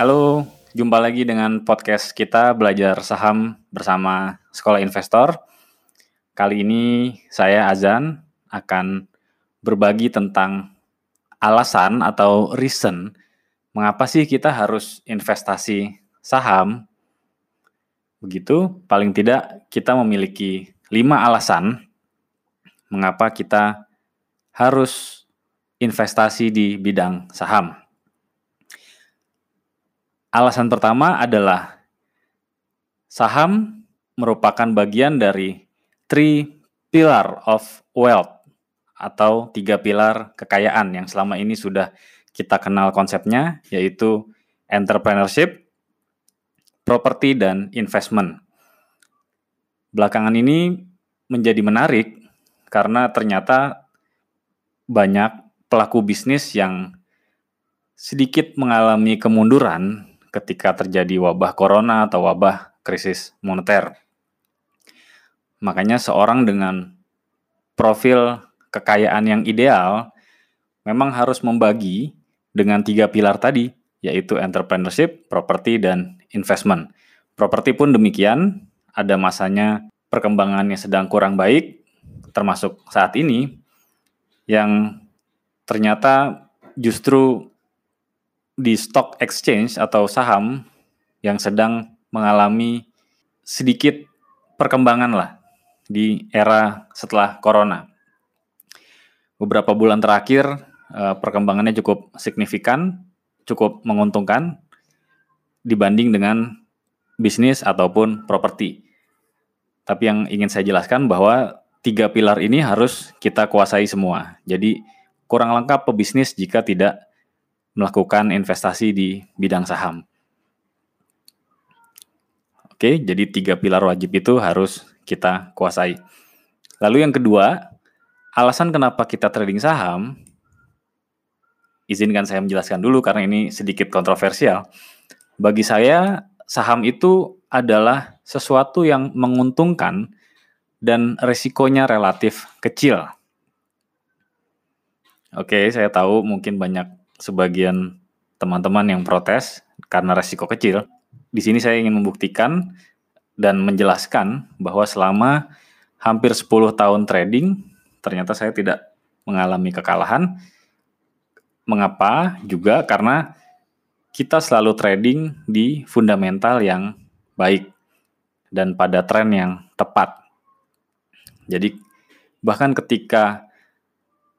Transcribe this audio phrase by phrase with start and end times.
[0.00, 5.36] Halo, jumpa lagi dengan podcast kita belajar saham bersama Sekolah Investor.
[6.32, 9.04] Kali ini saya Azan akan
[9.60, 10.72] berbagi tentang
[11.36, 13.12] alasan atau reason
[13.76, 16.88] mengapa sih kita harus investasi saham.
[18.24, 21.76] Begitu, paling tidak kita memiliki lima alasan
[22.88, 23.84] mengapa kita
[24.56, 25.28] harus
[25.76, 27.89] investasi di bidang saham.
[30.30, 31.82] Alasan pertama adalah
[33.10, 33.82] saham
[34.14, 35.66] merupakan bagian dari
[36.06, 38.30] three pillar of wealth
[38.94, 41.90] atau tiga pilar kekayaan yang selama ini sudah
[42.30, 44.22] kita kenal konsepnya yaitu
[44.70, 45.66] entrepreneurship,
[46.86, 48.38] property dan investment.
[49.90, 50.78] Belakangan ini
[51.26, 52.22] menjadi menarik
[52.70, 53.90] karena ternyata
[54.86, 56.94] banyak pelaku bisnis yang
[57.98, 63.98] sedikit mengalami kemunduran ketika terjadi wabah corona atau wabah krisis moneter.
[65.60, 66.96] Makanya seorang dengan
[67.76, 68.40] profil
[68.72, 70.14] kekayaan yang ideal
[70.86, 72.16] memang harus membagi
[72.50, 73.70] dengan tiga pilar tadi,
[74.00, 76.90] yaitu entrepreneurship, property, dan investment.
[77.36, 81.84] Properti pun demikian, ada masanya perkembangannya sedang kurang baik,
[82.34, 83.60] termasuk saat ini,
[84.50, 84.98] yang
[85.68, 87.49] ternyata justru
[88.60, 90.68] di stock exchange atau saham
[91.24, 92.84] yang sedang mengalami
[93.40, 93.96] sedikit
[94.60, 95.30] perkembangan lah
[95.88, 97.88] di era setelah corona.
[99.40, 100.44] Beberapa bulan terakhir
[100.92, 103.00] eh, perkembangannya cukup signifikan,
[103.48, 104.60] cukup menguntungkan
[105.64, 106.60] dibanding dengan
[107.16, 108.84] bisnis ataupun properti.
[109.88, 114.36] Tapi yang ingin saya jelaskan bahwa tiga pilar ini harus kita kuasai semua.
[114.44, 114.84] Jadi
[115.24, 117.09] kurang lengkap pebisnis jika tidak
[117.74, 120.02] melakukan investasi di bidang saham.
[122.70, 126.00] Oke, jadi tiga pilar wajib itu harus kita kuasai.
[126.80, 127.76] Lalu yang kedua,
[128.32, 130.16] alasan kenapa kita trading saham,
[131.90, 134.64] izinkan saya menjelaskan dulu karena ini sedikit kontroversial.
[135.36, 140.14] Bagi saya, saham itu adalah sesuatu yang menguntungkan
[140.80, 143.10] dan risikonya relatif kecil.
[145.36, 148.00] Oke, saya tahu mungkin banyak sebagian
[148.40, 149.60] teman-teman yang protes
[149.92, 150.88] karena resiko kecil.
[151.30, 152.72] Di sini saya ingin membuktikan
[153.36, 155.52] dan menjelaskan bahwa selama
[156.00, 157.60] hampir 10 tahun trading,
[158.00, 158.90] ternyata saya tidak
[159.28, 160.40] mengalami kekalahan.
[161.68, 162.40] Mengapa?
[162.48, 163.36] Juga karena
[164.10, 166.98] kita selalu trading di fundamental yang
[167.38, 167.70] baik
[168.50, 170.18] dan pada tren yang tepat.
[171.46, 171.78] Jadi
[172.42, 173.46] bahkan ketika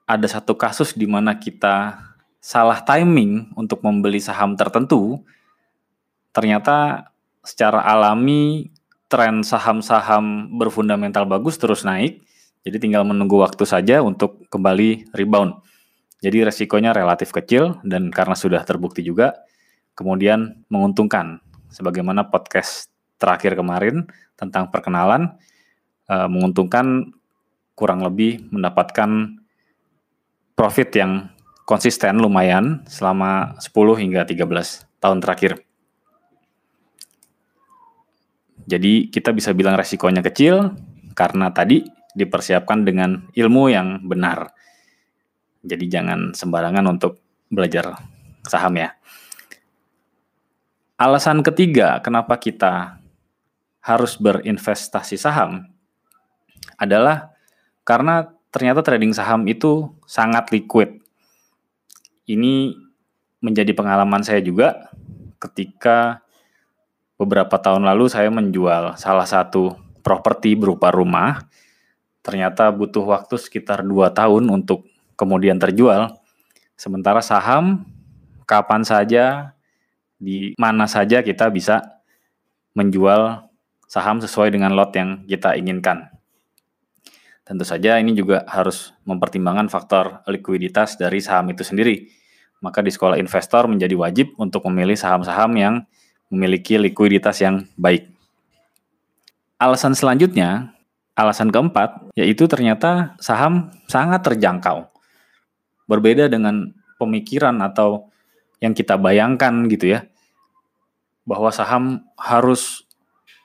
[0.04, 2.11] ada satu kasus di mana kita
[2.42, 5.22] salah timing untuk membeli saham tertentu,
[6.34, 7.08] ternyata
[7.46, 8.74] secara alami
[9.06, 12.26] tren saham-saham berfundamental bagus terus naik,
[12.66, 15.62] jadi tinggal menunggu waktu saja untuk kembali rebound.
[16.22, 19.38] Jadi resikonya relatif kecil dan karena sudah terbukti juga,
[19.98, 21.42] kemudian menguntungkan.
[21.74, 24.06] Sebagaimana podcast terakhir kemarin
[24.38, 25.34] tentang perkenalan,
[26.10, 27.10] eh, menguntungkan
[27.74, 29.42] kurang lebih mendapatkan
[30.54, 31.31] profit yang
[31.72, 34.44] konsisten lumayan selama 10 hingga 13
[35.00, 35.64] tahun terakhir.
[38.68, 40.76] Jadi kita bisa bilang resikonya kecil
[41.16, 44.52] karena tadi dipersiapkan dengan ilmu yang benar.
[45.64, 47.96] Jadi jangan sembarangan untuk belajar
[48.44, 48.92] saham ya.
[51.00, 53.00] Alasan ketiga kenapa kita
[53.80, 55.72] harus berinvestasi saham
[56.76, 57.32] adalah
[57.88, 61.01] karena ternyata trading saham itu sangat liquid
[62.32, 62.76] ini
[63.42, 64.94] menjadi pengalaman saya juga
[65.42, 66.22] ketika
[67.18, 69.76] beberapa tahun lalu saya menjual salah satu
[70.06, 71.50] properti berupa rumah.
[72.22, 74.86] Ternyata butuh waktu sekitar 2 tahun untuk
[75.18, 76.22] kemudian terjual.
[76.78, 77.86] Sementara saham
[78.46, 79.58] kapan saja
[80.22, 81.82] di mana saja kita bisa
[82.78, 83.50] menjual
[83.90, 86.14] saham sesuai dengan lot yang kita inginkan.
[87.42, 92.21] Tentu saja ini juga harus mempertimbangkan faktor likuiditas dari saham itu sendiri
[92.62, 95.76] maka di sekolah investor menjadi wajib untuk memilih saham-saham yang
[96.30, 98.08] memiliki likuiditas yang baik.
[99.58, 100.74] Alasan selanjutnya,
[101.18, 104.88] alasan keempat, yaitu ternyata saham sangat terjangkau.
[105.90, 106.72] Berbeda dengan
[107.02, 108.08] pemikiran atau
[108.62, 110.06] yang kita bayangkan gitu ya,
[111.26, 112.86] bahwa saham harus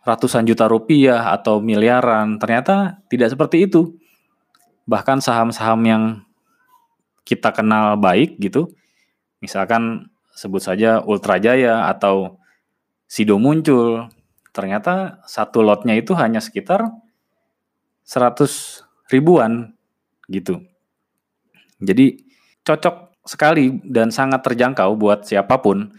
[0.07, 3.97] ratusan juta rupiah atau miliaran, ternyata tidak seperti itu.
[4.87, 6.03] Bahkan saham-saham yang
[7.27, 8.71] kita kenal baik gitu,
[9.41, 12.41] Misalkan sebut saja Ultra Jaya atau
[13.07, 14.11] Sido muncul,
[14.51, 16.91] ternyata satu lotnya itu hanya sekitar
[18.03, 18.83] 100
[19.15, 19.79] ribuan
[20.27, 20.59] gitu.
[21.79, 22.27] Jadi
[22.67, 25.95] cocok sekali dan sangat terjangkau buat siapa pun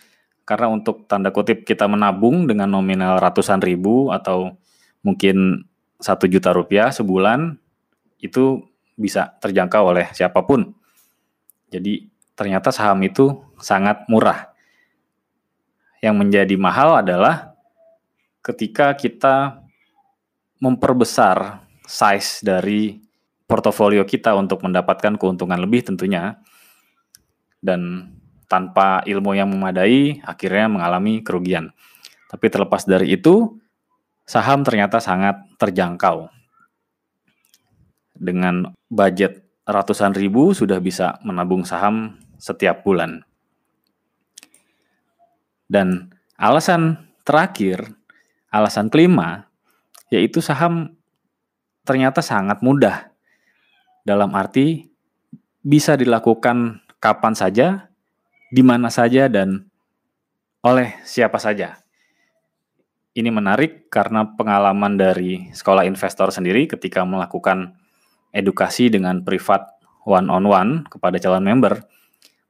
[0.47, 4.55] karena untuk tanda kutip kita menabung dengan nominal ratusan ribu atau
[5.03, 5.67] mungkin
[5.99, 7.59] satu juta rupiah sebulan
[8.23, 8.63] itu
[8.95, 10.73] bisa terjangkau oleh siapa pun.
[11.67, 14.53] Jadi ternyata saham itu sangat murah.
[15.97, 17.57] Yang menjadi mahal adalah
[18.45, 19.65] ketika kita
[20.61, 23.01] memperbesar size dari
[23.49, 26.37] portofolio kita untuk mendapatkan keuntungan lebih tentunya
[27.57, 28.13] dan
[28.45, 31.73] tanpa ilmu yang memadai akhirnya mengalami kerugian.
[32.27, 33.55] Tapi terlepas dari itu,
[34.27, 36.27] saham ternyata sangat terjangkau.
[38.17, 43.21] Dengan budget ratusan ribu sudah bisa menabung saham setiap bulan.
[45.67, 47.91] Dan alasan terakhir,
[48.47, 49.51] alasan kelima,
[50.07, 50.95] yaitu saham
[51.83, 53.11] ternyata sangat mudah.
[54.07, 54.87] Dalam arti
[55.59, 57.91] bisa dilakukan kapan saja,
[58.47, 59.67] di mana saja, dan
[60.63, 61.83] oleh siapa saja.
[63.17, 67.75] Ini menarik karena pengalaman dari sekolah investor sendiri ketika melakukan
[68.29, 69.73] edukasi dengan privat
[70.05, 71.81] one on one kepada calon member,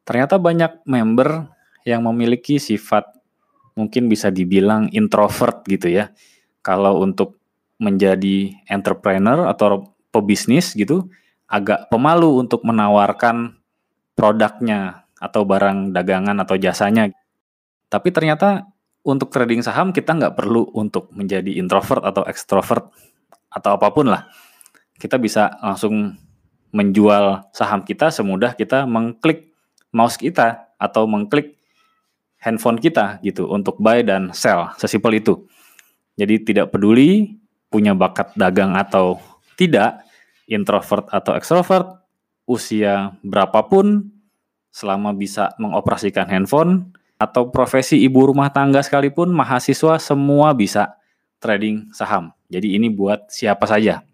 [0.08, 1.52] ternyata banyak member
[1.84, 3.12] yang memiliki sifat
[3.76, 6.16] mungkin bisa dibilang introvert gitu ya.
[6.64, 7.38] Kalau untuk
[7.78, 11.12] menjadi entrepreneur atau pebisnis gitu,
[11.46, 13.60] agak pemalu untuk menawarkan
[14.18, 17.14] produknya atau barang dagangan atau jasanya.
[17.88, 18.66] Tapi ternyata
[19.06, 22.90] untuk trading saham kita nggak perlu untuk menjadi introvert atau extrovert
[23.48, 24.28] atau apa pun lah.
[24.98, 26.18] Kita bisa langsung
[26.74, 29.56] menjual saham kita semudah kita mengklik
[29.92, 31.58] mouse kita atau mengklik
[32.38, 35.34] handphone kita gitu untuk buy dan sell, sesimpel itu.
[36.18, 37.38] Jadi tidak peduli
[37.68, 39.20] punya bakat dagang atau
[39.60, 40.06] tidak,
[40.48, 42.00] introvert atau extrovert,
[42.48, 44.14] usia berapapun,
[44.72, 50.96] selama bisa mengoperasikan handphone, atau profesi ibu rumah tangga sekalipun, mahasiswa semua bisa
[51.42, 52.30] trading saham.
[52.48, 54.06] Jadi ini buat siapa saja.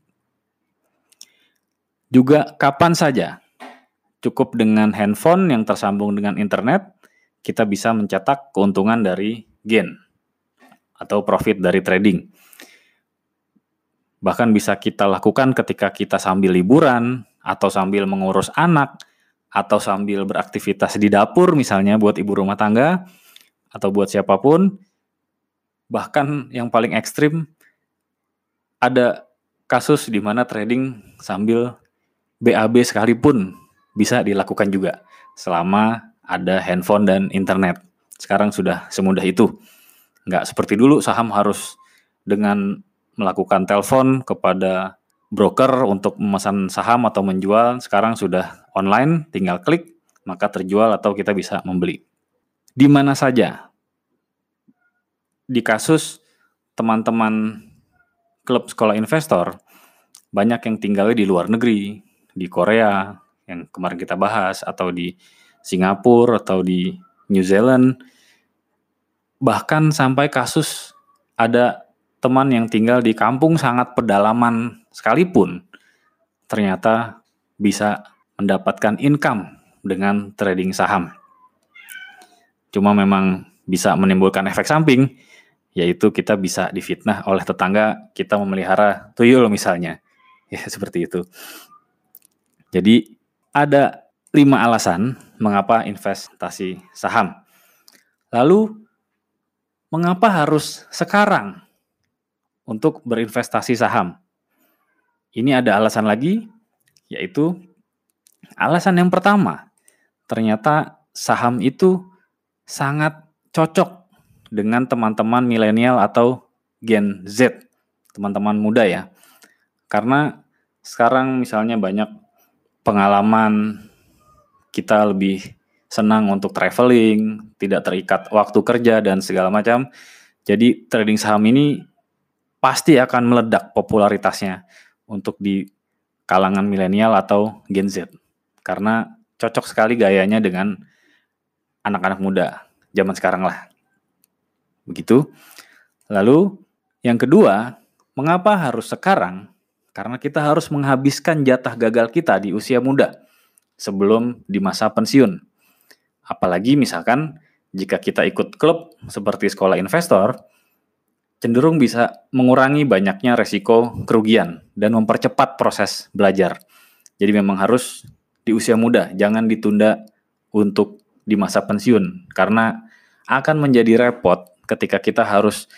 [2.07, 3.42] Juga kapan saja.
[4.23, 6.95] Cukup dengan handphone yang tersambung dengan internet,
[7.43, 9.99] kita bisa mencetak keuntungan dari gain
[10.95, 12.31] atau profit dari trading.
[14.23, 18.95] Bahkan bisa kita lakukan ketika kita sambil liburan atau sambil mengurus anak
[19.51, 23.03] atau sambil beraktivitas di dapur misalnya buat ibu rumah tangga
[23.67, 24.79] atau buat siapa pun.
[25.91, 27.43] Bahkan yang paling ekstrim
[28.79, 29.27] ada
[29.67, 31.75] kasus di mana trading sambil
[32.39, 33.62] BAB sekalipun
[33.93, 35.05] bisa dilakukan juga
[35.37, 37.81] selama ada handphone dan internet.
[38.17, 39.49] Sekarang sudah semudah itu.
[40.23, 41.75] Nggak seperti dulu saham harus
[42.23, 42.79] dengan
[43.19, 44.97] melakukan telepon kepada
[45.33, 47.81] broker untuk memesan saham atau menjual.
[47.81, 52.05] Sekarang sudah online, tinggal klik, maka terjual atau kita bisa membeli.
[52.73, 53.69] Di mana saja.
[55.43, 56.23] Di kasus
[56.73, 57.61] teman-teman
[58.47, 59.59] klub sekolah investor,
[60.33, 62.01] banyak yang tinggalnya di luar negeri,
[62.33, 63.13] di Korea,
[63.49, 65.15] yang kemarin kita bahas, atau di
[65.63, 66.91] Singapura atau di
[67.31, 67.99] New Zealand.
[69.39, 70.91] Bahkan sampai kasus
[71.39, 71.87] ada
[72.23, 75.67] teman yang tinggal di kampung sangat pedalaman sekalipun
[76.47, 77.25] ternyata
[77.59, 78.05] bisa
[78.39, 81.11] mendapatkan income dengan trading saham.
[82.71, 85.17] Cuma memang bisa menimbulkan efek samping,
[85.73, 89.99] yaitu kita bisa difitnah oleh tetangga kita memelihara tuyul misalnya.
[90.53, 91.25] Ya, seperti itu.
[92.69, 93.12] Jadi
[93.53, 97.37] ada lima alasan mengapa investasi saham.
[98.33, 98.73] Lalu,
[99.93, 101.61] mengapa harus sekarang
[102.65, 104.17] untuk berinvestasi saham?
[105.37, 106.49] Ini ada alasan lagi,
[107.13, 107.53] yaitu
[108.57, 109.69] alasan yang pertama,
[110.25, 112.01] ternyata saham itu
[112.65, 113.21] sangat
[113.53, 114.09] cocok
[114.49, 116.49] dengan teman-teman milenial atau
[116.81, 117.69] Gen Z,
[118.17, 119.13] teman-teman muda ya.
[119.85, 120.41] Karena
[120.81, 122.22] sekarang misalnya banyak
[122.83, 123.83] pengalaman
[124.75, 125.39] kita lebih
[125.87, 129.87] senang untuk traveling, tidak terikat waktu kerja dan segala macam.
[130.43, 131.79] Jadi trading saham ini
[132.57, 134.65] pasti akan meledak popularitasnya
[135.07, 135.63] untuk di
[136.25, 138.09] kalangan milenial atau Gen Z.
[138.65, 139.05] Karena
[139.37, 140.73] cocok sekali gayanya dengan
[141.85, 142.47] anak-anak muda
[142.89, 143.69] zaman sekarang lah.
[144.89, 145.29] Begitu.
[146.09, 146.57] Lalu
[147.05, 147.77] yang kedua,
[148.17, 149.52] mengapa harus sekarang?
[149.93, 153.13] Karena kita harus menghabiskan jatah gagal kita di usia muda
[153.77, 155.37] sebelum di masa pensiun.
[156.25, 157.37] Apalagi misalkan
[157.73, 160.37] jika kita ikut klub seperti sekolah investor,
[161.37, 166.57] cenderung bisa mengurangi banyaknya resiko kerugian dan mempercepat proses belajar.
[167.21, 168.07] Jadi memang harus
[168.41, 170.09] di usia muda, jangan ditunda
[170.53, 172.83] untuk di masa pensiun karena
[173.27, 175.71] akan menjadi repot ketika kita harus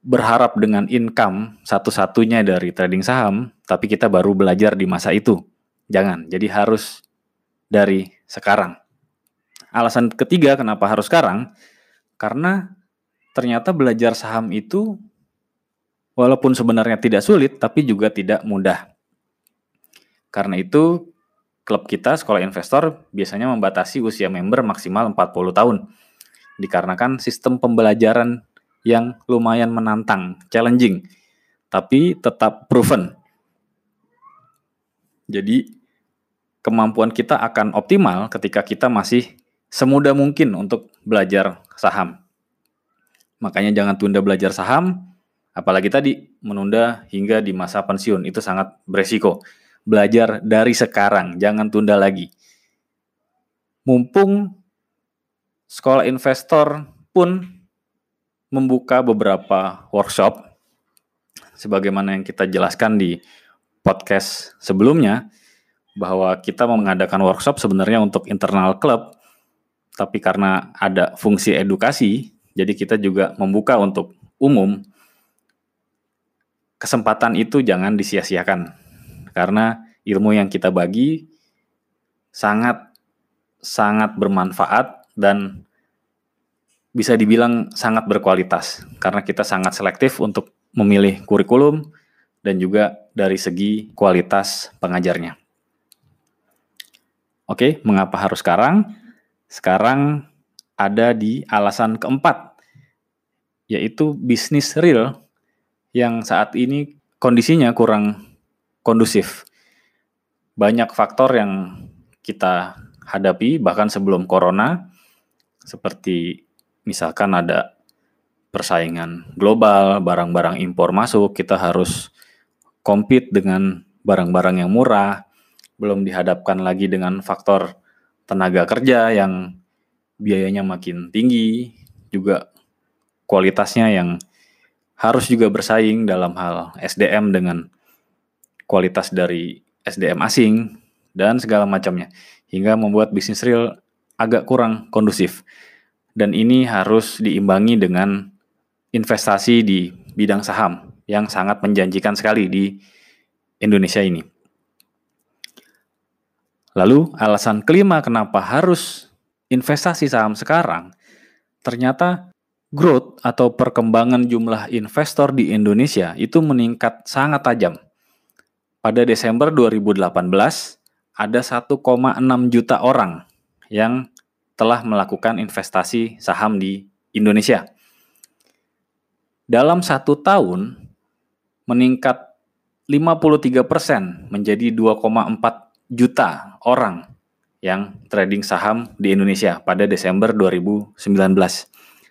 [0.00, 5.44] berharap dengan income satu-satunya dari trading saham, tapi kita baru belajar di masa itu.
[5.92, 7.04] Jangan, jadi harus
[7.68, 8.80] dari sekarang.
[9.70, 11.52] Alasan ketiga kenapa harus sekarang,
[12.16, 12.74] karena
[13.36, 14.98] ternyata belajar saham itu
[16.18, 18.90] walaupun sebenarnya tidak sulit tapi juga tidak mudah.
[20.30, 21.10] Karena itu
[21.62, 25.76] klub kita sekolah investor biasanya membatasi usia member maksimal 40 tahun.
[26.60, 28.42] Dikarenakan sistem pembelajaran
[28.86, 31.04] yang lumayan menantang, challenging,
[31.68, 33.12] tapi tetap proven.
[35.30, 35.70] Jadi
[36.64, 39.38] kemampuan kita akan optimal ketika kita masih
[39.70, 42.18] semudah mungkin untuk belajar saham.
[43.40, 45.14] Makanya jangan tunda belajar saham,
[45.56, 46.12] apalagi tadi
[46.44, 49.40] menunda hingga di masa pensiun itu sangat beresiko.
[49.80, 52.28] Belajar dari sekarang, jangan tunda lagi.
[53.88, 54.52] Mumpung
[55.70, 56.84] sekolah investor
[57.16, 57.59] pun
[58.50, 60.42] membuka beberapa workshop
[61.54, 63.22] sebagaimana yang kita jelaskan di
[63.86, 65.30] podcast sebelumnya
[65.94, 69.14] bahwa kita mengadakan workshop sebenarnya untuk internal klub
[69.94, 74.82] tapi karena ada fungsi edukasi jadi kita juga membuka untuk umum.
[76.80, 78.72] Kesempatan itu jangan disia-siakan.
[79.30, 81.28] Karena ilmu yang kita bagi
[82.28, 82.90] sangat
[83.60, 85.68] sangat bermanfaat dan
[86.90, 91.86] bisa dibilang sangat berkualitas karena kita sangat selektif untuk memilih kurikulum
[92.42, 95.38] dan juga dari segi kualitas pengajarnya.
[97.50, 98.94] Oke, mengapa harus sekarang?
[99.50, 100.30] Sekarang
[100.78, 102.54] ada di alasan keempat,
[103.66, 105.18] yaitu bisnis real
[105.90, 108.38] yang saat ini kondisinya kurang
[108.86, 109.44] kondusif.
[110.54, 111.82] Banyak faktor yang
[112.22, 114.88] kita hadapi bahkan sebelum corona,
[115.66, 116.46] seperti
[116.84, 117.76] misalkan ada
[118.50, 122.10] persaingan global, barang-barang impor masuk, kita harus
[122.82, 125.28] compete dengan barang-barang yang murah,
[125.78, 127.78] belum dihadapkan lagi dengan faktor
[128.26, 129.56] tenaga kerja yang
[130.20, 131.72] biayanya makin tinggi,
[132.10, 132.50] juga
[133.30, 134.18] kualitasnya yang
[135.00, 137.70] harus juga bersaing dalam hal SDM dengan
[138.68, 140.76] kualitas dari SDM asing
[141.16, 142.12] dan segala macamnya
[142.52, 143.80] hingga membuat bisnis real
[144.20, 145.46] agak kurang kondusif.
[146.12, 148.26] Dan ini harus diimbangi dengan
[148.90, 152.64] investasi di bidang saham yang sangat menjanjikan sekali di
[153.62, 154.22] Indonesia ini.
[156.74, 159.10] Lalu alasan kelima kenapa harus
[159.50, 160.94] investasi saham sekarang,
[161.66, 162.30] ternyata
[162.70, 167.74] growth atau perkembangan jumlah investor di Indonesia itu meningkat sangat tajam.
[168.80, 170.06] Pada Desember 2018,
[171.18, 171.74] ada 1,6
[172.48, 173.26] juta orang
[173.68, 174.08] yang
[174.60, 176.84] telah melakukan investasi saham di
[177.16, 177.64] Indonesia.
[179.48, 180.76] Dalam satu tahun,
[181.64, 182.36] meningkat
[182.84, 187.08] 53 persen menjadi 2,4 juta orang
[187.64, 190.92] yang trading saham di Indonesia pada Desember 2019.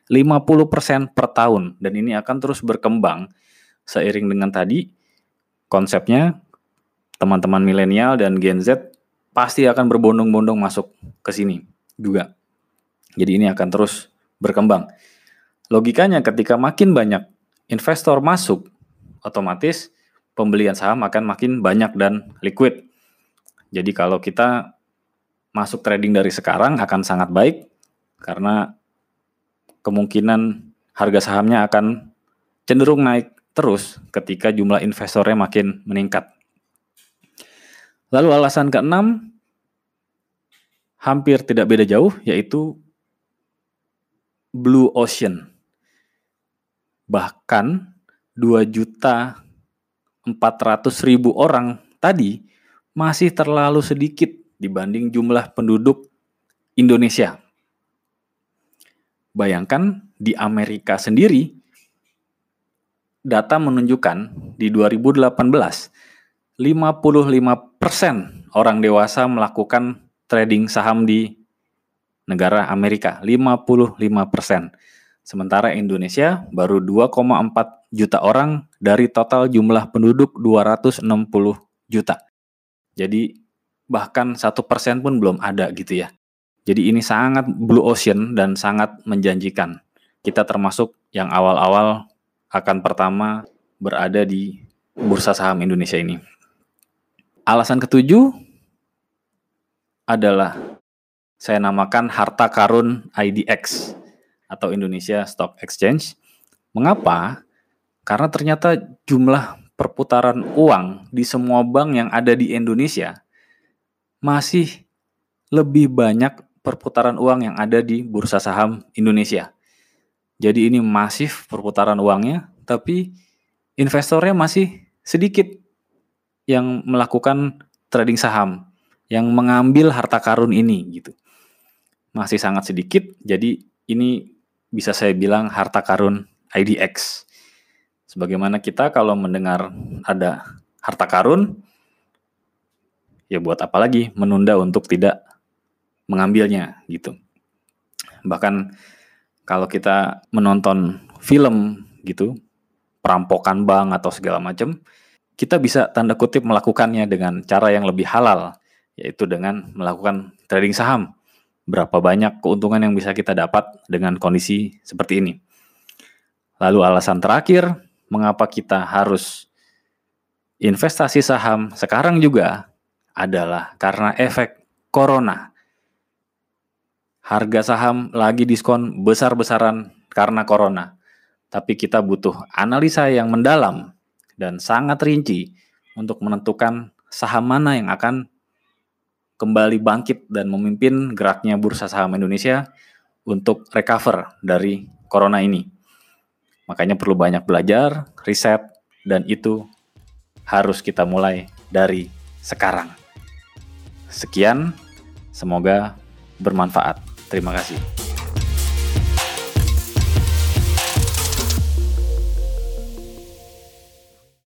[0.09, 3.29] 50% per tahun dan ini akan terus berkembang
[3.85, 4.89] seiring dengan tadi
[5.69, 6.41] konsepnya
[7.21, 8.89] teman-teman milenial dan Gen Z
[9.37, 10.89] pasti akan berbondong-bondong masuk
[11.21, 11.61] ke sini
[11.93, 12.38] juga.
[13.19, 14.07] Jadi ini akan terus
[14.39, 14.87] berkembang.
[15.67, 17.27] Logikanya ketika makin banyak
[17.67, 18.71] investor masuk,
[19.19, 19.91] otomatis
[20.33, 22.87] pembelian saham akan makin banyak dan liquid.
[23.75, 24.79] Jadi kalau kita
[25.51, 27.67] masuk trading dari sekarang akan sangat baik
[28.23, 28.73] karena
[29.83, 32.15] kemungkinan harga sahamnya akan
[32.63, 36.31] cenderung naik terus ketika jumlah investornya makin meningkat.
[38.09, 39.35] Lalu alasan keenam
[40.97, 42.79] hampir tidak beda jauh yaitu
[44.49, 45.49] blue ocean.
[47.09, 47.65] Bahkan
[48.37, 49.41] 2 juta
[50.25, 52.45] 400 ribu orang tadi
[52.93, 54.29] masih terlalu sedikit
[54.59, 56.05] dibanding jumlah penduduk
[56.75, 57.39] Indonesia.
[59.33, 61.55] Bayangkan di Amerika sendiri
[63.23, 64.17] data menunjukkan
[64.59, 65.39] di 2018
[66.59, 71.38] 55% orang dewasa melakukan trading saham di
[72.29, 74.69] negara Amerika, 55%.
[75.25, 81.01] Sementara Indonesia baru 2,4 juta orang dari total jumlah penduduk 260
[81.89, 82.21] juta.
[82.93, 83.33] Jadi
[83.89, 86.13] bahkan satu persen pun belum ada gitu ya.
[86.69, 89.81] Jadi ini sangat blue ocean dan sangat menjanjikan.
[90.21, 92.05] Kita termasuk yang awal-awal
[92.53, 93.49] akan pertama
[93.81, 94.61] berada di
[94.93, 96.21] bursa saham Indonesia ini.
[97.41, 98.29] Alasan ketujuh
[100.05, 100.78] adalah
[101.39, 103.95] saya namakan harta karun IDX
[104.51, 106.19] atau Indonesia Stock Exchange.
[106.75, 107.47] Mengapa?
[108.03, 108.75] Karena ternyata
[109.07, 113.23] jumlah perputaran uang di semua bank yang ada di Indonesia
[114.19, 114.83] masih
[115.47, 119.55] lebih banyak perputaran uang yang ada di bursa saham Indonesia.
[120.43, 123.15] Jadi ini masif perputaran uangnya, tapi
[123.79, 125.47] investornya masih sedikit
[126.43, 128.67] yang melakukan trading saham,
[129.07, 131.15] yang mengambil harta karun ini gitu.
[132.15, 134.33] Masih sangat sedikit, jadi ini
[134.69, 137.25] bisa saya bilang harta karun IDX.
[138.09, 139.69] Sebagaimana kita kalau mendengar
[140.05, 140.41] ada
[140.81, 141.61] harta karun,
[143.29, 145.21] ya buat apa lagi menunda untuk tidak
[146.09, 147.13] mengambilnya gitu.
[148.25, 148.73] Bahkan
[149.45, 152.33] kalau kita menonton film gitu,
[153.05, 154.81] perampokan bank atau segala macam,
[155.37, 158.57] kita bisa tanda kutip melakukannya dengan cara yang lebih halal,
[158.97, 161.13] yaitu dengan melakukan trading saham.
[161.69, 165.37] Berapa banyak keuntungan yang bisa kita dapat dengan kondisi seperti ini.
[166.57, 167.77] Lalu alasan terakhir,
[168.09, 169.45] mengapa kita harus
[170.57, 172.73] investasi saham sekarang juga
[173.13, 175.53] adalah karena efek corona.
[177.21, 180.97] Harga saham lagi diskon besar-besaran karena corona.
[181.53, 183.93] Tapi kita butuh analisa yang mendalam
[184.41, 185.53] dan sangat rinci
[185.93, 188.29] untuk menentukan saham mana yang akan
[189.39, 192.67] kembali bangkit dan memimpin geraknya bursa saham Indonesia
[193.23, 195.63] untuk recover dari corona ini.
[196.67, 198.61] Makanya perlu banyak belajar, riset,
[199.07, 199.65] dan itu
[200.45, 202.11] harus kita mulai dari
[202.43, 202.91] sekarang.
[204.11, 204.75] Sekian,
[205.33, 205.97] semoga
[206.37, 207.01] bermanfaat.
[207.31, 208.08] Terima kasih.